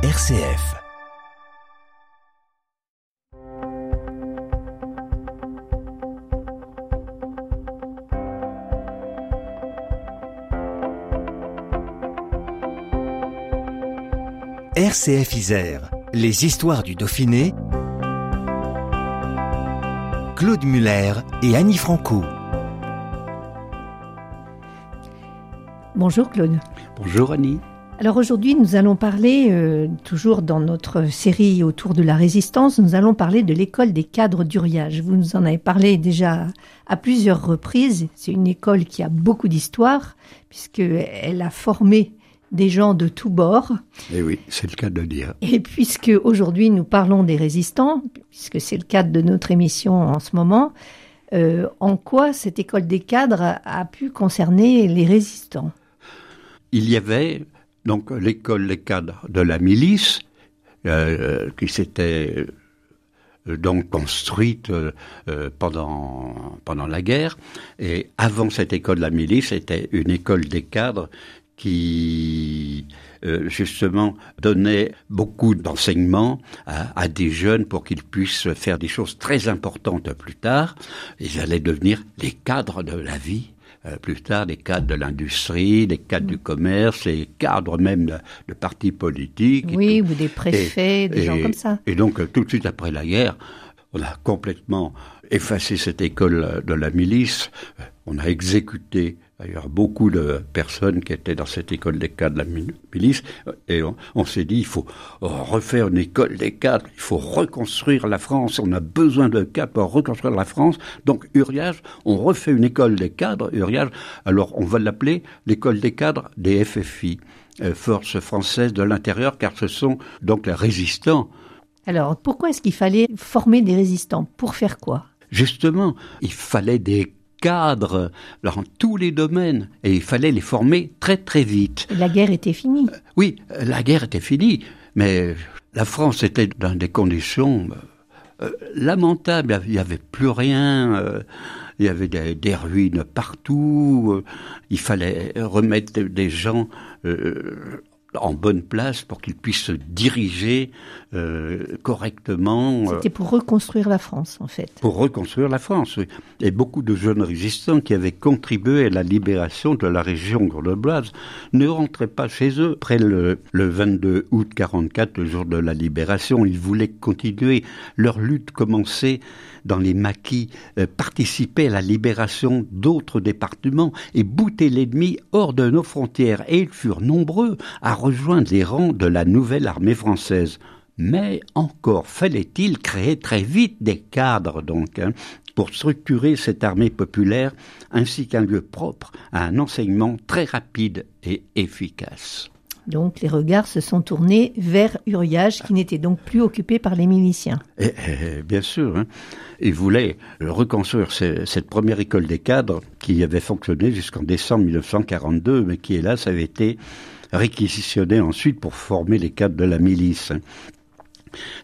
RCF. 0.00 0.76
RCF 14.76 15.34
Isère, 15.34 15.90
les 16.12 16.44
histoires 16.46 16.84
du 16.84 16.94
Dauphiné. 16.94 17.52
Claude 20.36 20.62
Muller 20.62 21.14
et 21.42 21.56
Annie 21.56 21.76
Franco. 21.76 22.22
Bonjour 25.96 26.30
Claude. 26.30 26.60
Bonjour 26.96 27.32
Annie. 27.32 27.58
Alors 28.00 28.16
aujourd'hui, 28.16 28.54
nous 28.54 28.76
allons 28.76 28.94
parler, 28.94 29.48
euh, 29.50 29.88
toujours 30.04 30.42
dans 30.42 30.60
notre 30.60 31.10
série 31.10 31.64
autour 31.64 31.94
de 31.94 32.02
la 32.02 32.14
résistance, 32.14 32.78
nous 32.78 32.94
allons 32.94 33.12
parler 33.12 33.42
de 33.42 33.52
l'école 33.52 33.92
des 33.92 34.04
cadres 34.04 34.44
d'Uriage. 34.44 35.00
Vous 35.00 35.16
nous 35.16 35.34
en 35.34 35.44
avez 35.44 35.58
parlé 35.58 35.96
déjà 35.96 36.46
à 36.86 36.96
plusieurs 36.96 37.44
reprises. 37.44 38.06
C'est 38.14 38.30
une 38.30 38.46
école 38.46 38.84
qui 38.84 39.02
a 39.02 39.08
beaucoup 39.08 39.48
d'histoire, 39.48 40.16
puisqu'elle 40.48 41.42
a 41.42 41.50
formé 41.50 42.12
des 42.52 42.68
gens 42.68 42.94
de 42.94 43.08
tous 43.08 43.30
bords. 43.30 43.72
Et 44.12 44.18
eh 44.18 44.22
oui, 44.22 44.38
c'est 44.46 44.70
le 44.70 44.76
cas 44.76 44.90
de 44.90 45.02
dire. 45.02 45.34
Et 45.42 45.58
puisque 45.58 46.12
aujourd'hui 46.22 46.70
nous 46.70 46.84
parlons 46.84 47.24
des 47.24 47.36
résistants, 47.36 48.04
puisque 48.30 48.60
c'est 48.60 48.76
le 48.76 48.84
cadre 48.84 49.10
de 49.10 49.22
notre 49.22 49.50
émission 49.50 49.94
en 49.94 50.20
ce 50.20 50.36
moment, 50.36 50.72
euh, 51.32 51.66
en 51.80 51.96
quoi 51.96 52.32
cette 52.32 52.60
école 52.60 52.86
des 52.86 53.00
cadres 53.00 53.58
a 53.64 53.84
pu 53.86 54.10
concerner 54.10 54.86
les 54.86 55.04
résistants? 55.04 55.72
Il 56.70 56.88
y 56.88 56.96
avait 56.96 57.44
donc 57.84 58.10
l'école 58.10 58.66
des 58.66 58.78
cadres 58.78 59.24
de 59.28 59.40
la 59.40 59.58
milice, 59.58 60.20
euh, 60.86 61.50
qui 61.58 61.66
s'était 61.66 62.46
euh, 63.48 63.56
donc 63.56 63.90
construite 63.90 64.70
euh, 64.70 64.92
pendant 65.58 66.60
pendant 66.64 66.86
la 66.86 67.02
guerre. 67.02 67.36
Et 67.80 68.10
avant 68.16 68.48
cette 68.48 68.72
école 68.72 68.96
de 68.96 69.00
la 69.02 69.10
milice 69.10 69.48
c'était 69.48 69.88
une 69.92 70.10
école 70.10 70.44
des 70.44 70.62
cadres 70.62 71.10
qui 71.56 72.86
justement 73.46 74.16
donnait 74.40 74.92
beaucoup 75.10 75.54
d'enseignements 75.54 76.40
à, 76.66 77.00
à, 77.00 77.08
des 77.08 77.30
jeunes 77.30 77.64
pour 77.64 77.84
qu'ils 77.84 78.02
puissent 78.02 78.52
faire 78.54 78.78
des 78.78 78.88
choses 78.88 79.18
très 79.18 79.48
importantes 79.48 80.12
plus 80.12 80.34
tard. 80.34 80.76
Ils 81.20 81.40
allaient 81.40 81.60
devenir 81.60 82.02
les 82.18 82.32
cadres 82.32 82.82
de 82.82 82.96
la 82.96 83.18
vie 83.18 83.50
euh, 83.86 83.96
plus 83.96 84.20
tard 84.20 84.44
des 84.44 84.56
cadres 84.56 84.88
de 84.88 84.94
l'industrie, 84.94 85.86
des 85.86 85.98
cadres 85.98 86.26
du 86.26 86.38
commerce, 86.38 87.04
les 87.04 87.28
cadres 87.38 87.78
même 87.78 88.06
de, 88.48 88.54
partis 88.54 88.90
politiques. 88.90 89.66
Oui, 89.72 90.00
ou 90.00 90.14
des 90.14 90.26
préfets, 90.28 91.08
des 91.08 91.22
gens 91.22 91.40
comme 91.40 91.52
ça. 91.52 91.78
Et 91.86 91.94
donc, 91.94 92.18
euh, 92.18 92.26
tout 92.26 92.42
de 92.42 92.48
suite 92.48 92.66
après 92.66 92.90
la 92.90 93.06
guerre, 93.06 93.36
on 93.92 94.02
a 94.02 94.16
complètement 94.24 94.92
effacé 95.30 95.76
cette 95.76 96.00
école 96.00 96.62
de 96.66 96.74
la 96.74 96.90
milice, 96.90 97.50
on 98.08 98.18
a 98.18 98.24
exécuté 98.24 99.18
D'ailleurs, 99.38 99.68
beaucoup 99.68 100.10
de 100.10 100.42
personnes 100.52 100.98
qui 101.00 101.12
étaient 101.12 101.36
dans 101.36 101.46
cette 101.46 101.70
école 101.70 102.00
des 102.00 102.08
cadres 102.08 102.34
de 102.34 102.40
la 102.40 102.66
milice, 102.92 103.22
et 103.68 103.82
on, 104.16 104.24
s'est 104.24 104.44
dit, 104.44 104.56
il 104.56 104.66
faut 104.66 104.84
refaire 105.20 105.86
une 105.88 105.98
école 105.98 106.36
des 106.36 106.54
cadres, 106.54 106.86
il 106.92 107.00
faut 107.00 107.18
reconstruire 107.18 108.08
la 108.08 108.18
France, 108.18 108.58
on 108.58 108.72
a 108.72 108.80
besoin 108.80 109.28
de 109.28 109.44
cadres 109.44 109.72
pour 109.74 109.92
reconstruire 109.92 110.34
la 110.34 110.44
France. 110.44 110.76
Donc, 111.04 111.28
Uriage, 111.34 111.82
on 112.04 112.16
refait 112.16 112.50
une 112.50 112.64
école 112.64 112.96
des 112.96 113.10
cadres, 113.10 113.54
Uriage, 113.54 113.90
alors 114.24 114.58
on 114.58 114.64
va 114.64 114.80
l'appeler 114.80 115.22
l'école 115.46 115.78
des 115.78 115.92
cadres 115.92 116.32
des 116.36 116.64
FFI, 116.64 117.20
euh, 117.60 117.74
Forces 117.74 118.18
françaises 118.18 118.72
de 118.72 118.82
l'intérieur, 118.82 119.38
car 119.38 119.52
ce 119.56 119.68
sont 119.68 119.98
donc 120.20 120.48
les 120.48 120.52
résistants. 120.52 121.30
Alors, 121.86 122.16
pourquoi 122.16 122.50
est-ce 122.50 122.60
qu'il 122.60 122.74
fallait 122.74 123.06
former 123.14 123.62
des 123.62 123.76
résistants? 123.76 124.24
Pour 124.36 124.56
faire 124.56 124.78
quoi? 124.78 125.06
Justement, 125.30 125.94
il 126.22 126.32
fallait 126.32 126.80
des 126.80 127.14
cadres 127.40 128.10
dans 128.42 128.64
tous 128.78 128.96
les 128.96 129.10
domaines 129.10 129.68
et 129.84 129.94
il 129.94 130.02
fallait 130.02 130.32
les 130.32 130.40
former 130.40 130.92
très 131.00 131.16
très 131.16 131.44
vite. 131.44 131.86
La 131.90 132.08
guerre 132.08 132.30
était 132.30 132.52
finie. 132.52 132.88
Euh, 132.92 132.96
oui, 133.16 133.36
la 133.60 133.82
guerre 133.82 134.04
était 134.04 134.20
finie, 134.20 134.64
mais 134.94 135.34
la 135.74 135.84
France 135.84 136.22
était 136.22 136.48
dans 136.58 136.74
des 136.74 136.88
conditions 136.88 137.68
euh, 138.42 138.50
lamentables. 138.74 139.60
Il 139.66 139.72
n'y 139.72 139.78
avait 139.78 139.98
plus 139.98 140.28
rien. 140.28 140.94
Euh, 140.94 141.22
il 141.78 141.86
y 141.86 141.88
avait 141.88 142.08
des, 142.08 142.54
ruines 142.56 143.04
partout. 143.04 144.24
il 144.68 144.80
fallait 144.80 145.32
remettre 145.36 146.00
des 146.00 146.28
gens 146.28 146.68
en 148.22 148.34
bonne 148.34 148.62
place 148.62 149.02
pour 149.02 149.20
qu'ils 149.20 149.34
puissent 149.34 149.62
se 149.64 149.72
diriger 149.72 150.70
euh, 151.14 151.78
correctement. 151.82 152.82
Euh, 152.82 152.96
C'était 152.96 153.10
pour 153.10 153.30
reconstruire 153.30 153.88
la 153.88 153.98
France, 153.98 154.38
en 154.40 154.46
fait. 154.46 154.70
Pour 154.80 154.96
reconstruire 154.96 155.48
la 155.48 155.58
France, 155.58 155.96
oui. 155.96 156.06
Et 156.40 156.50
beaucoup 156.50 156.82
de 156.82 156.94
jeunes 156.94 157.22
résistants 157.22 157.80
qui 157.80 157.94
avaient 157.94 158.12
contribué 158.12 158.86
à 158.86 158.90
la 158.90 159.02
libération 159.02 159.74
de 159.74 159.86
la 159.86 160.02
région 160.02 160.44
grenobloise 160.44 161.12
ne 161.52 161.66
rentraient 161.66 162.06
pas 162.06 162.28
chez 162.28 162.60
eux. 162.60 162.72
Après 162.74 162.98
le, 162.98 163.40
le 163.52 163.68
22 163.68 164.26
août 164.30 164.50
44, 164.54 165.18
le 165.18 165.26
jour 165.26 165.44
de 165.44 165.56
la 165.56 165.74
libération, 165.74 166.44
ils 166.44 166.58
voulaient 166.58 166.88
continuer 166.88 167.64
leur 167.96 168.18
lutte 168.18 168.50
commencée 168.50 169.20
dans 169.64 169.78
les 169.78 169.94
maquis, 169.94 170.50
euh, 170.78 170.86
participer 170.86 171.68
à 171.68 171.70
la 171.70 171.80
libération 171.80 172.66
d'autres 172.72 173.20
départements 173.20 173.92
et 174.14 174.24
bouter 174.24 174.70
l'ennemi 174.70 175.18
hors 175.32 175.52
de 175.52 175.70
nos 175.70 175.82
frontières. 175.82 176.42
Et 176.48 176.60
ils 176.60 176.68
furent 176.68 177.00
nombreux 177.00 177.56
à 177.82 177.94
rejoindre 178.08 178.50
les 178.50 178.64
rangs 178.64 178.94
de 178.94 179.06
la 179.06 179.26
nouvelle 179.26 179.66
armée 179.66 179.94
française. 179.94 180.58
Mais 180.96 181.40
encore 181.54 182.06
fallait-il 182.06 182.78
créer 182.78 183.18
très 183.18 183.42
vite 183.42 183.76
des 183.82 183.98
cadres, 183.98 184.62
donc, 184.62 184.98
hein, 184.98 185.12
pour 185.54 185.68
structurer 185.74 186.34
cette 186.34 186.64
armée 186.64 186.88
populaire, 186.88 187.52
ainsi 187.90 188.26
qu'un 188.26 188.40
lieu 188.40 188.62
propre 188.62 189.12
à 189.30 189.44
un 189.44 189.58
enseignement 189.58 190.16
très 190.26 190.44
rapide 190.44 191.04
et 191.22 191.42
efficace. 191.54 192.48
Donc 192.86 193.20
les 193.20 193.28
regards 193.28 193.66
se 193.66 193.82
sont 193.82 194.00
tournés 194.00 194.54
vers 194.56 194.96
Uriage, 195.06 195.62
qui 195.62 195.74
n'était 195.74 195.98
donc 195.98 196.18
plus 196.20 196.40
occupé 196.40 196.78
par 196.78 196.94
les 196.94 197.06
miliciens. 197.06 197.58
Et, 197.78 197.92
bien 198.42 198.62
sûr, 198.62 198.96
hein. 198.96 199.04
il 199.60 199.74
voulait 199.74 200.16
reconstruire 200.40 201.12
cette 201.12 201.68
première 201.68 202.00
école 202.00 202.26
des 202.26 202.38
cadres 202.38 202.80
qui 202.98 203.22
avait 203.22 203.40
fonctionné 203.40 203.92
jusqu'en 203.92 204.22
décembre 204.22 204.64
1942, 204.64 205.62
mais 205.62 205.76
qui, 205.76 205.96
hélas, 205.96 206.26
avait 206.26 206.44
été 206.44 206.78
réquisitionnée 207.32 208.20
ensuite 208.20 208.60
pour 208.60 208.74
former 208.74 209.18
les 209.18 209.30
cadres 209.30 209.56
de 209.56 209.64
la 209.64 209.78
milice. 209.78 210.32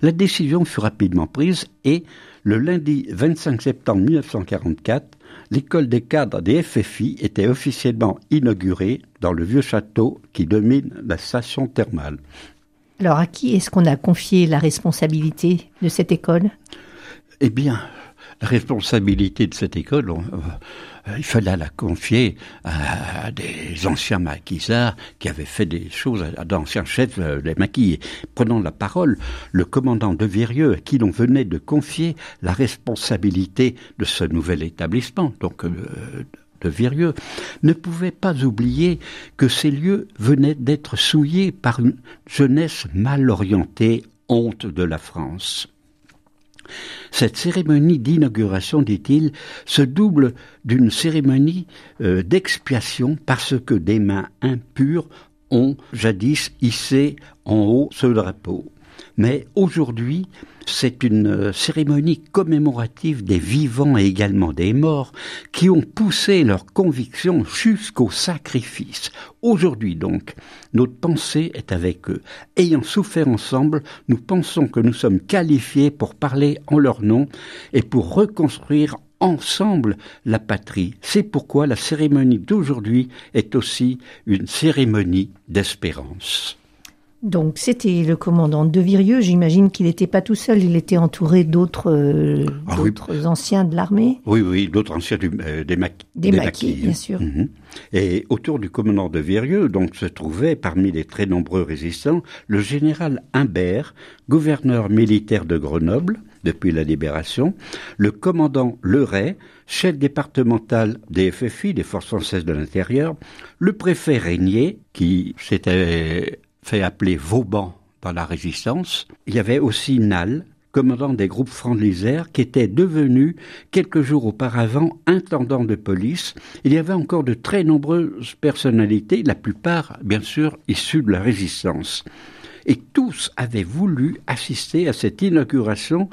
La 0.02 0.12
décision 0.12 0.64
fut 0.64 0.80
rapidement 0.80 1.26
prise 1.26 1.66
et, 1.84 2.04
le 2.42 2.58
lundi 2.58 3.06
25 3.10 3.62
septembre 3.62 4.02
1944, 4.02 5.06
l'école 5.50 5.88
des 5.88 6.02
cadres 6.02 6.42
des 6.42 6.62
FFI 6.62 7.16
était 7.20 7.46
officiellement 7.46 8.18
inaugurée 8.30 9.00
dans 9.20 9.32
le 9.32 9.44
vieux 9.44 9.62
château 9.62 10.20
qui 10.32 10.44
domine 10.44 10.90
la 11.06 11.16
station 11.16 11.66
thermale. 11.66 12.18
Alors 13.00 13.18
à 13.18 13.26
qui 13.26 13.54
est-ce 13.54 13.70
qu'on 13.70 13.86
a 13.86 13.96
confié 13.96 14.46
la 14.46 14.58
responsabilité 14.58 15.70
de 15.82 15.88
cette 15.88 16.12
école? 16.12 16.50
Eh 17.40 17.50
bien, 17.50 17.80
responsabilité 18.40 19.46
de 19.46 19.54
cette 19.54 19.76
école, 19.76 20.10
euh, 20.10 21.16
il 21.16 21.24
fallait 21.24 21.56
la 21.56 21.68
confier 21.68 22.36
à, 22.64 23.30
des 23.30 23.86
anciens 23.86 24.18
maquisards 24.18 24.96
qui 25.18 25.28
avaient 25.28 25.44
fait 25.44 25.66
des 25.66 25.90
choses, 25.90 26.24
à 26.36 26.44
d'anciens 26.44 26.84
chefs 26.84 27.18
euh, 27.18 27.40
des 27.40 27.54
maquis. 27.56 27.98
Prenant 28.34 28.60
la 28.60 28.72
parole, 28.72 29.18
le 29.52 29.64
commandant 29.64 30.14
de 30.14 30.24
Virieux, 30.24 30.74
à 30.74 30.76
qui 30.76 30.98
l'on 30.98 31.10
venait 31.10 31.44
de 31.44 31.58
confier 31.58 32.16
la 32.42 32.52
responsabilité 32.52 33.76
de 33.98 34.04
ce 34.04 34.24
nouvel 34.24 34.62
établissement, 34.62 35.32
donc 35.40 35.64
euh, 35.64 35.70
de 36.60 36.68
Virieux, 36.68 37.14
ne 37.62 37.72
pouvait 37.72 38.10
pas 38.10 38.34
oublier 38.44 38.98
que 39.36 39.48
ces 39.48 39.70
lieux 39.70 40.08
venaient 40.18 40.54
d'être 40.54 40.96
souillés 40.96 41.52
par 41.52 41.80
une 41.80 41.96
jeunesse 42.26 42.86
mal 42.94 43.28
orientée, 43.30 44.04
honte 44.28 44.66
de 44.66 44.82
la 44.82 44.98
France. 44.98 45.68
Cette 47.10 47.36
cérémonie 47.36 47.98
d'inauguration, 47.98 48.82
dit-il, 48.82 49.32
se 49.66 49.82
double 49.82 50.34
d'une 50.64 50.90
cérémonie 50.90 51.66
euh, 52.00 52.22
d'expiation 52.22 53.16
parce 53.26 53.54
que 53.64 53.74
des 53.74 53.98
mains 53.98 54.28
impures 54.42 55.08
ont 55.50 55.76
jadis 55.92 56.52
hissé 56.60 57.16
en 57.44 57.56
haut 57.56 57.88
ce 57.92 58.06
drapeau. 58.06 58.70
Mais 59.16 59.46
aujourd'hui, 59.54 60.26
c'est 60.66 61.02
une 61.02 61.26
euh, 61.26 61.52
cérémonie 61.52 62.20
commémorative 62.20 63.22
des 63.22 63.38
vivants 63.38 63.96
et 63.96 64.04
également 64.04 64.52
des 64.52 64.72
morts 64.72 65.12
qui 65.52 65.70
ont 65.70 65.82
poussé 65.82 66.42
leurs 66.42 66.66
convictions 66.66 67.44
jusqu'au 67.44 68.10
sacrifice. 68.10 69.12
Aujourd'hui 69.42 69.94
donc, 69.94 70.34
notre 70.72 70.94
pensée 70.94 71.52
est 71.54 71.70
avec 71.70 72.08
eux. 72.10 72.22
Ayant 72.56 72.82
souffert 72.82 73.28
ensemble, 73.28 73.82
nous 74.08 74.18
pensons 74.18 74.66
que 74.66 74.80
nous 74.80 74.94
sommes 74.94 75.20
qualifiés 75.20 75.90
pour 75.90 76.14
parler 76.14 76.58
en 76.66 76.78
leur 76.78 77.02
nom 77.02 77.28
et 77.72 77.82
pour 77.82 78.14
reconstruire 78.14 78.96
ensemble 79.20 79.96
la 80.24 80.38
patrie. 80.38 80.94
C'est 81.00 81.22
pourquoi 81.22 81.66
la 81.66 81.76
cérémonie 81.76 82.38
d'aujourd'hui 82.38 83.08
est 83.32 83.54
aussi 83.54 83.98
une 84.26 84.46
cérémonie 84.46 85.30
d'espérance. 85.48 86.58
Donc 87.24 87.56
c'était 87.56 88.02
le 88.02 88.16
commandant 88.16 88.66
de 88.66 88.80
Virieux. 88.80 89.22
J'imagine 89.22 89.70
qu'il 89.70 89.86
n'était 89.86 90.06
pas 90.06 90.20
tout 90.20 90.34
seul, 90.34 90.62
il 90.62 90.76
était 90.76 90.98
entouré 90.98 91.42
d'autres 91.42 91.90
euh, 91.90 92.44
Ah 92.68 92.76
oui. 92.78 92.90
d'autres 92.90 93.26
anciens 93.26 93.64
de 93.64 93.74
l'armée. 93.74 94.20
Oui, 94.26 94.42
oui, 94.42 94.68
d'autres 94.68 94.92
anciens 94.94 95.16
du- 95.16 95.30
euh, 95.40 95.64
des, 95.64 95.76
maquis. 95.76 96.06
Des 96.14 96.32
maquis, 96.32 96.74
bien 96.74 96.92
sûr. 96.92 97.22
Mhm. 97.22 97.48
Et 97.94 98.26
autour 98.28 98.58
du 98.58 98.68
commandant 98.68 99.08
de 99.08 99.20
Virieux, 99.20 99.70
donc, 99.70 99.96
se 99.96 100.04
trouvait, 100.04 100.54
parmi 100.54 100.92
les 100.92 101.04
très 101.06 101.24
nombreux 101.24 101.62
résistants, 101.62 102.22
le 102.46 102.60
général 102.60 103.22
Humbert, 103.32 103.94
gouverneur 104.28 104.90
militaire 104.90 105.46
de 105.46 105.56
Grenoble 105.56 106.18
depuis 106.44 106.72
la 106.72 106.82
libération, 106.84 107.54
le 107.96 108.10
commandant 108.10 108.76
Leray, 108.82 109.38
chef 109.66 109.96
départemental 109.96 110.98
des 111.08 111.30
FFI, 111.30 111.72
des 111.72 111.82
Forces 111.84 112.08
françaises 112.08 112.44
de 112.44 112.52
l'intérieur, 112.52 113.16
le 113.58 113.72
préfet 113.72 114.18
Régnier, 114.18 114.78
qui 114.92 115.34
s'était 115.38 116.38
fait 116.64 116.82
appeler 116.82 117.16
Vauban 117.16 117.78
dans 118.02 118.12
la 118.12 118.24
résistance. 118.24 119.06
Il 119.26 119.34
y 119.34 119.38
avait 119.38 119.58
aussi 119.58 119.98
Nal, 119.98 120.44
commandant 120.72 121.12
des 121.12 121.28
groupes 121.28 121.48
francs 121.50 121.78
de 121.78 122.22
qui 122.32 122.40
était 122.40 122.66
devenu, 122.66 123.36
quelques 123.70 124.02
jours 124.02 124.26
auparavant, 124.26 124.98
intendant 125.06 125.64
de 125.64 125.76
police. 125.76 126.34
Il 126.64 126.72
y 126.72 126.78
avait 126.78 126.92
encore 126.92 127.22
de 127.22 127.34
très 127.34 127.62
nombreuses 127.62 128.34
personnalités, 128.40 129.22
la 129.22 129.36
plupart, 129.36 129.98
bien 130.02 130.20
sûr, 130.20 130.58
issues 130.66 131.02
de 131.02 131.12
la 131.12 131.20
résistance. 131.20 132.04
Et 132.66 132.76
tous 132.76 133.30
avaient 133.36 133.62
voulu 133.62 134.16
assister 134.26 134.88
à 134.88 134.92
cette 134.92 135.22
inauguration 135.22 136.08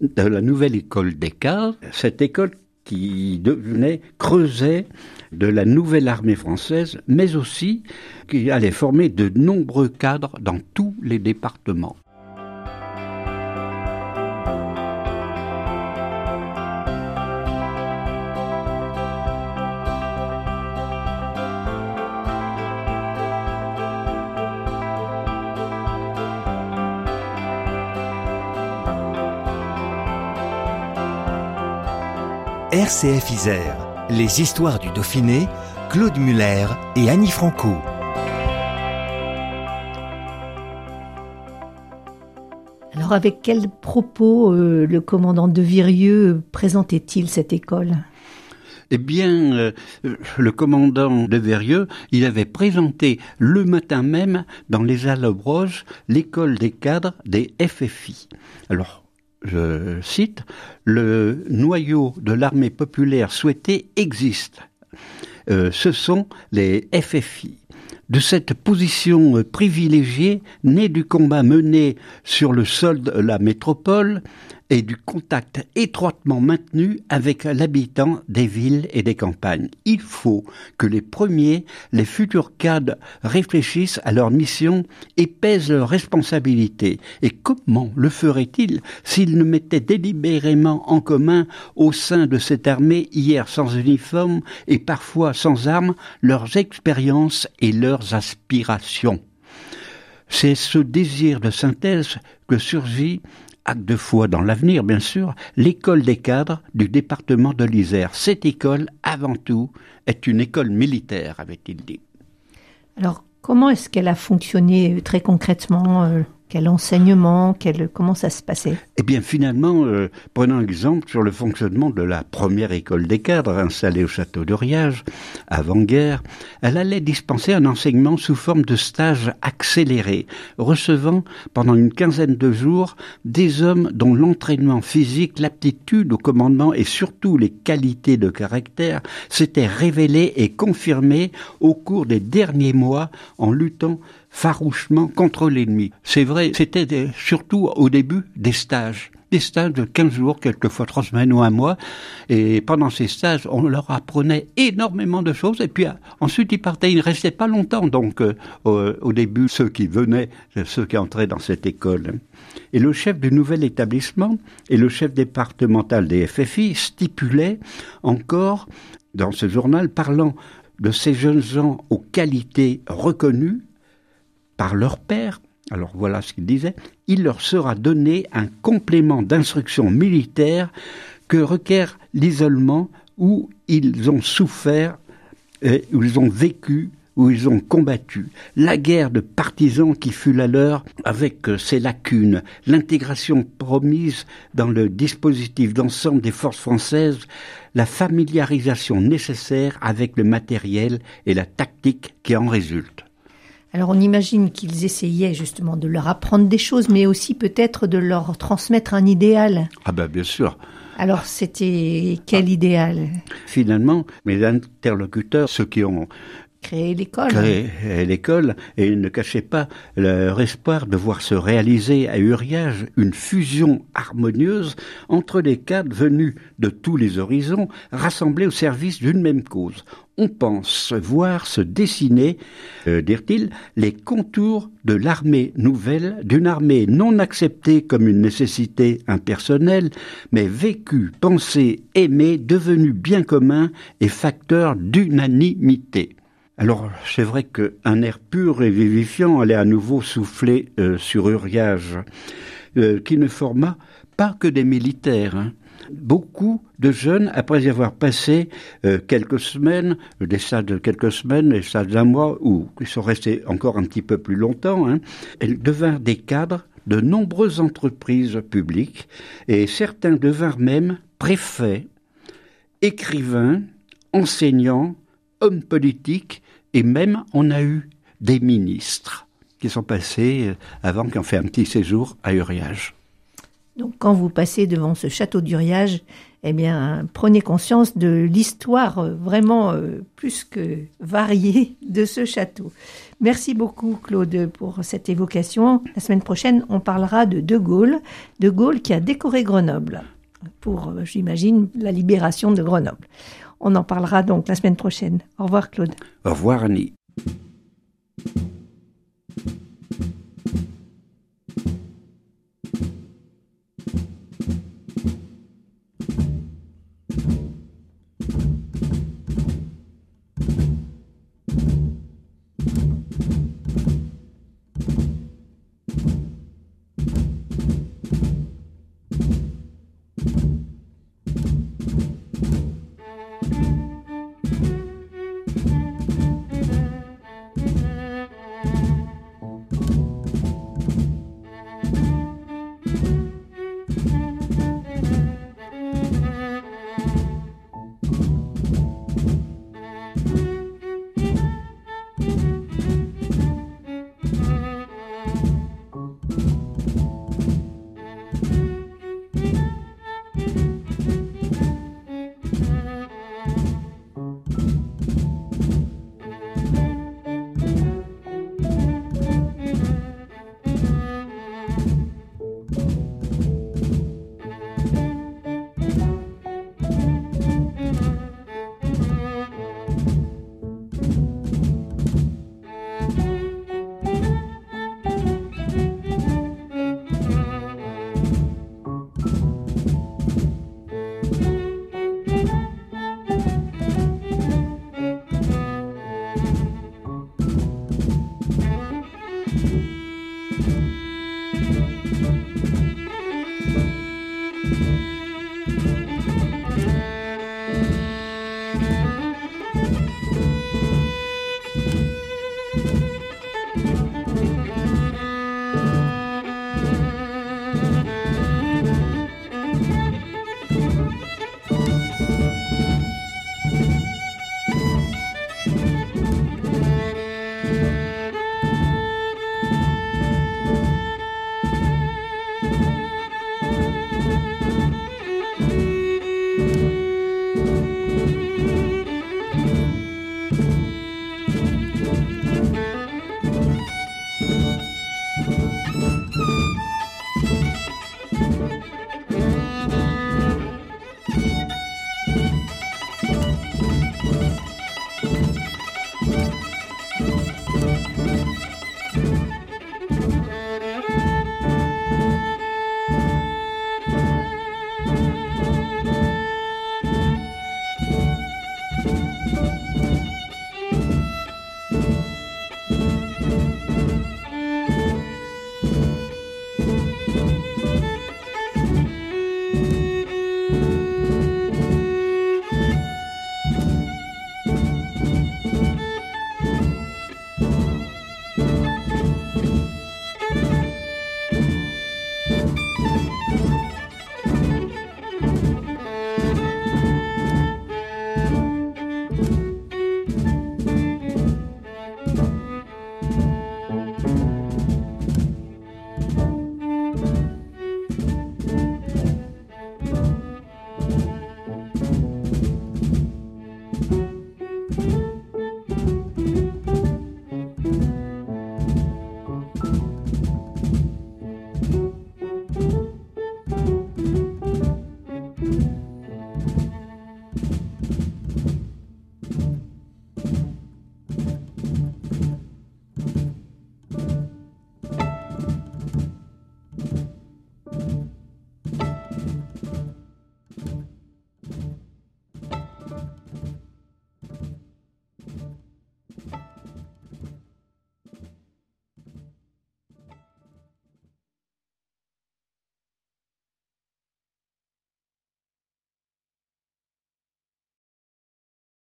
de 0.00 0.22
la 0.22 0.40
nouvelle 0.40 0.76
école 0.76 1.18
des 1.18 1.32
cadres, 1.32 1.76
cette 1.92 2.22
école 2.22 2.52
qui 2.88 3.38
devenait, 3.38 4.00
creusait 4.16 4.86
de 5.32 5.46
la 5.46 5.66
nouvelle 5.66 6.08
armée 6.08 6.36
française, 6.36 6.98
mais 7.06 7.36
aussi 7.36 7.82
qui 8.28 8.50
allait 8.50 8.70
former 8.70 9.10
de 9.10 9.30
nombreux 9.34 9.88
cadres 9.88 10.38
dans 10.40 10.58
tous 10.72 10.94
les 11.02 11.18
départements. 11.18 11.96
RCF 32.78 33.32
Isère, 33.32 34.06
les 34.08 34.40
histoires 34.40 34.78
du 34.78 34.88
Dauphiné, 34.90 35.48
Claude 35.90 36.16
Muller 36.16 36.66
et 36.94 37.10
Annie 37.10 37.26
Franco. 37.26 37.74
Alors 42.92 43.12
avec 43.12 43.42
quels 43.42 43.68
propos 43.68 44.52
euh, 44.52 44.86
le 44.86 45.00
commandant 45.00 45.48
de 45.48 45.60
Virieux 45.60 46.40
présentait-il 46.52 47.28
cette 47.28 47.52
école? 47.52 47.96
Eh 48.92 48.98
bien, 48.98 49.54
euh, 49.54 49.72
le 50.04 50.52
commandant 50.52 51.26
de 51.26 51.36
Verrieux, 51.36 51.88
il 52.12 52.24
avait 52.24 52.44
présenté 52.44 53.18
le 53.38 53.64
matin 53.64 54.04
même 54.04 54.44
dans 54.70 54.84
les 54.84 55.08
Allobroges 55.08 55.84
l'école 56.06 56.56
des 56.56 56.70
cadres 56.70 57.14
des 57.26 57.52
FFI. 57.60 58.28
Alors, 58.70 59.02
je 59.44 60.00
cite, 60.02 60.44
le 60.84 61.44
noyau 61.48 62.14
de 62.20 62.32
l'armée 62.32 62.70
populaire 62.70 63.32
souhaité 63.32 63.88
existe. 63.96 64.60
Euh, 65.50 65.70
ce 65.72 65.92
sont 65.92 66.26
les 66.52 66.88
FFI. 66.92 67.58
De 68.08 68.20
cette 68.20 68.54
position 68.54 69.42
privilégiée, 69.44 70.42
née 70.64 70.88
du 70.88 71.04
combat 71.04 71.42
mené 71.42 71.96
sur 72.24 72.52
le 72.52 72.64
sol 72.64 73.00
de 73.02 73.10
la 73.10 73.38
métropole 73.38 74.22
et 74.70 74.82
du 74.82 74.96
contact 74.96 75.66
étroitement 75.74 76.40
maintenu 76.40 77.00
avec 77.08 77.44
l'habitant 77.44 78.20
des 78.28 78.46
villes 78.46 78.88
et 78.92 79.02
des 79.02 79.14
campagnes. 79.14 79.68
Il 79.84 80.00
faut 80.00 80.44
que 80.76 80.86
les 80.86 81.00
premiers, 81.00 81.64
les 81.92 82.04
futurs 82.04 82.56
cadres, 82.56 82.96
réfléchissent 83.22 84.00
à 84.04 84.12
leur 84.12 84.30
mission 84.30 84.84
et 85.16 85.26
pèsent 85.26 85.70
leurs 85.70 85.88
responsabilités. 85.88 87.00
Et 87.22 87.30
comment 87.30 87.90
le 87.96 88.10
feraient-ils 88.10 88.80
s'ils 89.04 89.38
ne 89.38 89.44
mettaient 89.44 89.80
délibérément 89.80 90.90
en 90.90 91.00
commun 91.00 91.46
au 91.76 91.92
sein 91.92 92.26
de 92.26 92.38
cette 92.38 92.66
armée 92.66 93.08
hier 93.12 93.48
sans 93.48 93.74
uniforme 93.74 94.40
et 94.66 94.78
parfois 94.78 95.32
sans 95.32 95.68
armes 95.68 95.94
leurs 96.20 96.56
expériences 96.56 97.48
et 97.60 97.72
leurs 97.72 98.14
aspirations? 98.14 99.20
C'est 100.28 100.54
ce 100.54 100.78
désir 100.78 101.40
de 101.40 101.50
synthèse 101.50 102.18
que 102.48 102.58
surgit 102.58 103.22
acte 103.68 103.84
de 103.84 103.96
foi 103.96 104.28
dans 104.28 104.40
l'avenir, 104.40 104.82
bien 104.82 104.98
sûr, 104.98 105.34
l'école 105.56 106.02
des 106.02 106.16
cadres 106.16 106.62
du 106.74 106.88
département 106.88 107.52
de 107.52 107.64
l'Isère. 107.64 108.14
Cette 108.14 108.46
école, 108.46 108.88
avant 109.02 109.36
tout, 109.36 109.70
est 110.06 110.26
une 110.26 110.40
école 110.40 110.70
militaire, 110.70 111.34
avait-il 111.38 111.84
dit. 111.84 112.00
Alors 112.96 113.24
comment 113.42 113.68
est-ce 113.68 113.88
qu'elle 113.88 114.08
a 114.08 114.14
fonctionné 114.14 114.94
euh, 114.94 115.00
très 115.00 115.20
concrètement 115.20 116.04
euh, 116.04 116.22
Quel 116.48 116.66
enseignement 116.66 117.52
quel, 117.52 117.90
Comment 117.92 118.14
ça 118.14 118.30
se 118.30 118.42
passait? 118.42 118.76
Eh 118.96 119.02
bien, 119.02 119.20
finalement, 119.20 119.84
euh, 119.84 120.10
prenons 120.32 120.60
exemple 120.62 121.06
sur 121.08 121.22
le 121.22 121.30
fonctionnement 121.30 121.90
de 121.90 122.02
la 122.02 122.24
première 122.24 122.72
école 122.72 123.06
des 123.06 123.18
cadres 123.18 123.58
installée 123.58 124.02
au 124.02 124.08
château 124.08 124.46
de 124.46 124.54
Riage, 124.54 125.04
avant-guerre. 125.46 126.22
Elle 126.62 126.78
allait 126.78 127.02
dispenser 127.02 127.52
un 127.52 127.66
enseignement 127.66 128.16
sous 128.16 128.34
forme 128.34 128.62
de 128.62 128.76
stage 128.76 129.30
accéléré, 129.42 130.26
recevant 130.56 131.22
pendant 131.52 131.74
une 131.74 131.92
quinzaine 131.92 132.36
de 132.36 132.50
jours 132.50 132.96
des 133.26 133.62
hommes 133.62 133.90
dont 133.92 134.14
l'entraînement 134.14 134.80
physique, 134.80 135.38
l'aptitude 135.38 136.14
au 136.14 136.18
commandement 136.18 136.72
et 136.72 136.84
surtout 136.84 137.36
les 137.36 137.50
qualités 137.50 138.16
de 138.16 138.30
caractère 138.30 139.02
s'étaient 139.28 139.66
révélés 139.66 140.32
et 140.36 140.52
confirmés 140.52 141.30
au 141.60 141.74
cours 141.74 142.06
des 142.06 142.20
derniers 142.20 142.72
mois 142.72 143.10
en 143.36 143.52
luttant 143.52 144.00
farouchement 144.30 145.08
contre 145.08 145.50
l'ennemi. 145.50 145.90
C'est 146.02 146.24
vrai, 146.24 146.52
c'était 146.54 147.08
surtout 147.16 147.70
au 147.74 147.90
début 147.90 148.22
des 148.36 148.52
stages. 148.52 149.10
Des 149.30 149.40
stages 149.40 149.74
de 149.74 149.84
15 149.84 150.10
jours, 150.12 150.40
quelquefois 150.40 150.86
trois 150.86 151.02
semaines 151.02 151.34
ou 151.34 151.42
un 151.42 151.50
mois. 151.50 151.76
Et 152.30 152.62
pendant 152.62 152.88
ces 152.88 153.08
stages, 153.08 153.46
on 153.50 153.62
leur 153.62 153.90
apprenait 153.90 154.46
énormément 154.56 155.22
de 155.22 155.34
choses. 155.34 155.60
Et 155.60 155.68
puis 155.68 155.84
euh, 155.84 155.92
ensuite, 156.20 156.50
ils 156.52 156.60
partaient. 156.62 156.90
Ils 156.90 156.98
ne 156.98 157.02
restaient 157.02 157.30
pas 157.30 157.46
longtemps. 157.46 157.86
Donc, 157.86 158.22
euh, 158.22 158.34
au, 158.64 159.12
début, 159.12 159.48
ceux 159.48 159.68
qui 159.68 159.86
venaient, 159.86 160.30
ceux 160.64 160.86
qui 160.86 160.96
entraient 160.96 161.26
dans 161.26 161.38
cette 161.38 161.66
école. 161.66 162.20
Et 162.72 162.78
le 162.78 162.94
chef 162.94 163.20
du 163.20 163.30
nouvel 163.30 163.64
établissement 163.64 164.38
et 164.70 164.78
le 164.78 164.88
chef 164.88 165.12
départemental 165.12 166.08
des 166.08 166.26
FFI 166.26 166.74
stipulaient 166.74 167.60
encore 168.02 168.66
dans 169.14 169.32
ce 169.32 169.46
journal, 169.46 169.90
parlant 169.90 170.34
de 170.80 170.90
ces 170.90 171.12
jeunes 171.12 171.42
gens 171.42 171.84
aux 171.90 171.98
qualités 171.98 172.80
reconnues, 172.88 173.62
par 174.58 174.74
leur 174.74 174.98
père. 174.98 175.40
Alors 175.70 175.92
voilà 175.94 176.20
ce 176.20 176.34
qu'il 176.34 176.44
disait. 176.44 176.76
Il 177.06 177.22
leur 177.22 177.40
sera 177.40 177.74
donné 177.74 178.26
un 178.32 178.46
complément 178.60 179.22
d'instruction 179.22 179.90
militaire 179.90 180.70
que 181.28 181.38
requiert 181.38 181.98
l'isolement 182.12 182.90
où 183.16 183.48
ils 183.68 184.10
ont 184.10 184.20
souffert, 184.20 184.98
où 185.62 186.02
ils 186.02 186.18
ont 186.18 186.28
vécu, 186.28 186.90
où 187.18 187.30
ils 187.30 187.48
ont 187.48 187.60
combattu. 187.60 188.28
La 188.56 188.76
guerre 188.76 189.10
de 189.10 189.20
partisans 189.20 189.94
qui 189.94 190.12
fut 190.12 190.32
la 190.32 190.46
leur 190.46 190.84
avec 191.04 191.48
euh, 191.48 191.58
ses 191.58 191.80
lacunes, 191.80 192.42
l'intégration 192.66 193.44
promise 193.58 194.24
dans 194.54 194.68
le 194.68 194.88
dispositif 194.88 195.74
d'ensemble 195.74 196.20
des 196.20 196.30
forces 196.30 196.60
françaises, 196.60 197.18
la 197.74 197.86
familiarisation 197.86 199.00
nécessaire 199.00 199.76
avec 199.80 200.16
le 200.16 200.22
matériel 200.24 201.00
et 201.26 201.34
la 201.34 201.44
tactique 201.44 202.14
qui 202.22 202.36
en 202.36 202.46
résulte. 202.46 203.07
Alors 203.72 203.90
on 203.90 204.00
imagine 204.00 204.50
qu'ils 204.50 204.84
essayaient 204.84 205.34
justement 205.34 205.76
de 205.76 205.88
leur 205.88 206.08
apprendre 206.08 206.48
des 206.48 206.58
choses, 206.58 206.88
mais 206.88 207.06
aussi 207.06 207.34
peut-être 207.34 207.86
de 207.86 207.98
leur 207.98 208.36
transmettre 208.38 208.94
un 208.94 209.04
idéal. 209.04 209.68
Ah 209.84 209.92
ben 209.92 210.06
bien 210.06 210.24
sûr. 210.24 210.56
Alors 210.96 211.24
c'était 211.24 212.18
quel 212.26 212.48
idéal? 212.48 213.08
Finalement, 213.46 214.04
mes 214.24 214.44
interlocuteurs, 214.44 215.48
ceux 215.48 215.66
qui 215.66 215.84
ont 215.84 216.08
Créer 216.60 216.94
l'école 216.94 217.28
créé 217.28 218.04
l'école, 218.04 218.56
et 218.76 218.88
ils 218.88 219.00
ne 219.00 219.08
cachaient 219.08 219.42
pas 219.42 219.68
leur 219.96 220.40
espoir 220.40 220.86
de 220.86 220.96
voir 220.96 221.22
se 221.22 221.34
réaliser 221.34 222.08
à 222.08 222.18
Uriage 222.18 222.86
une 222.96 223.14
fusion 223.14 223.84
harmonieuse 223.94 224.74
entre 225.08 225.40
les 225.40 225.58
cadres 225.58 225.94
venus 225.94 226.34
de 226.58 226.68
tous 226.68 226.96
les 226.96 227.18
horizons, 227.18 227.68
rassemblés 227.92 228.46
au 228.46 228.50
service 228.50 228.98
d'une 228.98 229.22
même 229.22 229.44
cause. 229.44 229.84
On 230.20 230.26
pense 230.26 230.92
voir 230.92 231.46
se 231.46 231.60
dessiner, 231.60 232.38
euh, 232.88 233.00
dirent-ils, 233.00 233.50
les 233.76 233.92
contours 233.92 234.68
de 234.84 234.94
l'armée 234.94 235.52
nouvelle, 235.56 236.16
d'une 236.24 236.48
armée 236.48 236.86
non 236.88 237.20
acceptée 237.20 237.82
comme 237.82 238.08
une 238.08 238.20
nécessité 238.20 239.00
impersonnelle, 239.06 239.90
mais 240.32 240.48
vécue, 240.48 241.12
pensée, 241.20 241.84
aimée, 241.94 242.36
devenue 242.36 242.92
bien 242.92 243.22
commun 243.22 243.70
et 244.00 244.08
facteur 244.08 244.74
d'unanimité. 244.74 246.16
Alors, 246.56 246.90
c'est 247.06 247.22
vrai 247.22 247.44
qu'un 247.44 248.02
air 248.02 248.18
pur 248.18 248.64
et 248.64 248.70
vivifiant 248.70 249.38
allait 249.38 249.54
à 249.54 249.64
nouveau 249.64 250.02
souffler 250.02 250.70
euh, 250.80 250.98
sur 250.98 251.28
Uriage, 251.28 251.96
euh, 252.76 252.98
qui 252.98 253.18
ne 253.18 253.28
forma 253.28 253.78
pas 254.16 254.34
que 254.40 254.48
des 254.48 254.64
militaires. 254.64 255.36
Hein. 255.36 255.52
Beaucoup 255.90 256.62
de 256.78 256.90
jeunes, 256.90 257.30
après 257.34 257.62
y 257.62 257.68
avoir 257.68 257.92
passé 257.92 258.48
euh, 258.84 258.98
quelques 258.98 259.40
semaines, 259.40 259.96
des 260.20 260.38
salles 260.38 260.64
de 260.64 260.78
quelques 260.78 261.12
semaines, 261.12 261.50
des 261.50 261.62
salles 261.62 261.86
d'un 261.86 262.04
mois, 262.04 262.38
ou 262.40 262.68
ils 262.80 262.86
sont 262.86 263.02
restés 263.02 263.42
encore 263.46 263.78
un 263.78 263.84
petit 263.84 264.02
peu 264.02 264.18
plus 264.18 264.36
longtemps, 264.36 264.88
hein, 264.88 264.98
devinrent 265.40 266.00
des 266.00 266.16
cadres 266.16 266.66
de 266.86 267.00
nombreuses 267.00 267.60
entreprises 267.60 268.40
publiques, 268.50 269.08
et 269.46 269.66
certains 269.66 270.12
devinrent 270.12 270.58
même 270.58 270.98
préfets, 271.18 271.86
écrivains, 272.82 273.62
enseignants, 274.12 274.94
hommes 275.40 275.62
politiques, 275.62 276.42
et 276.74 276.82
même 276.82 277.24
on 277.32 277.50
a 277.50 277.62
eu 277.62 277.88
des 278.20 278.40
ministres 278.40 279.26
qui 279.60 279.68
sont 279.68 279.82
passés 279.82 280.48
euh, 280.48 280.54
avant 280.82 281.08
qu'on 281.08 281.22
fait 281.22 281.36
un 281.36 281.42
petit 281.42 281.66
séjour 281.66 282.16
à 282.22 282.32
Uriage. 282.32 282.97
Donc 283.78 283.94
quand 283.98 284.12
vous 284.12 284.28
passez 284.28 284.66
devant 284.66 284.96
ce 284.96 285.08
château 285.08 285.40
d'Uriage, 285.40 286.02
eh 286.42 286.52
bien 286.52 287.06
prenez 287.12 287.40
conscience 287.40 287.96
de 287.96 288.28
l'histoire 288.30 288.98
euh, 288.98 289.14
vraiment 289.14 289.70
euh, 289.70 290.04
plus 290.16 290.42
que 290.42 290.78
variée 290.98 291.76
de 291.88 292.04
ce 292.04 292.24
château. 292.24 292.72
Merci 293.20 293.54
beaucoup 293.54 293.96
Claude 294.02 294.50
pour 294.52 294.80
cette 294.82 295.08
évocation. 295.08 295.82
La 295.94 296.02
semaine 296.02 296.22
prochaine, 296.22 296.66
on 296.68 296.80
parlera 296.80 297.24
de 297.24 297.40
De 297.40 297.56
Gaulle, 297.56 298.00
De 298.40 298.50
Gaulle 298.50 298.80
qui 298.80 298.92
a 298.92 299.00
décoré 299.00 299.44
Grenoble 299.44 300.02
pour, 300.60 300.92
j'imagine, 301.04 301.68
la 301.74 301.92
libération 301.92 302.52
de 302.52 302.62
Grenoble. 302.62 303.06
On 303.60 303.74
en 303.74 303.84
parlera 303.84 304.22
donc 304.22 304.48
la 304.48 304.54
semaine 304.54 304.76
prochaine. 304.76 305.20
Au 305.38 305.44
revoir 305.44 305.70
Claude. 305.70 305.94
Au 306.24 306.30
revoir 306.30 306.64
Annie. 306.64 306.94
Mm-hmm. 417.68 418.17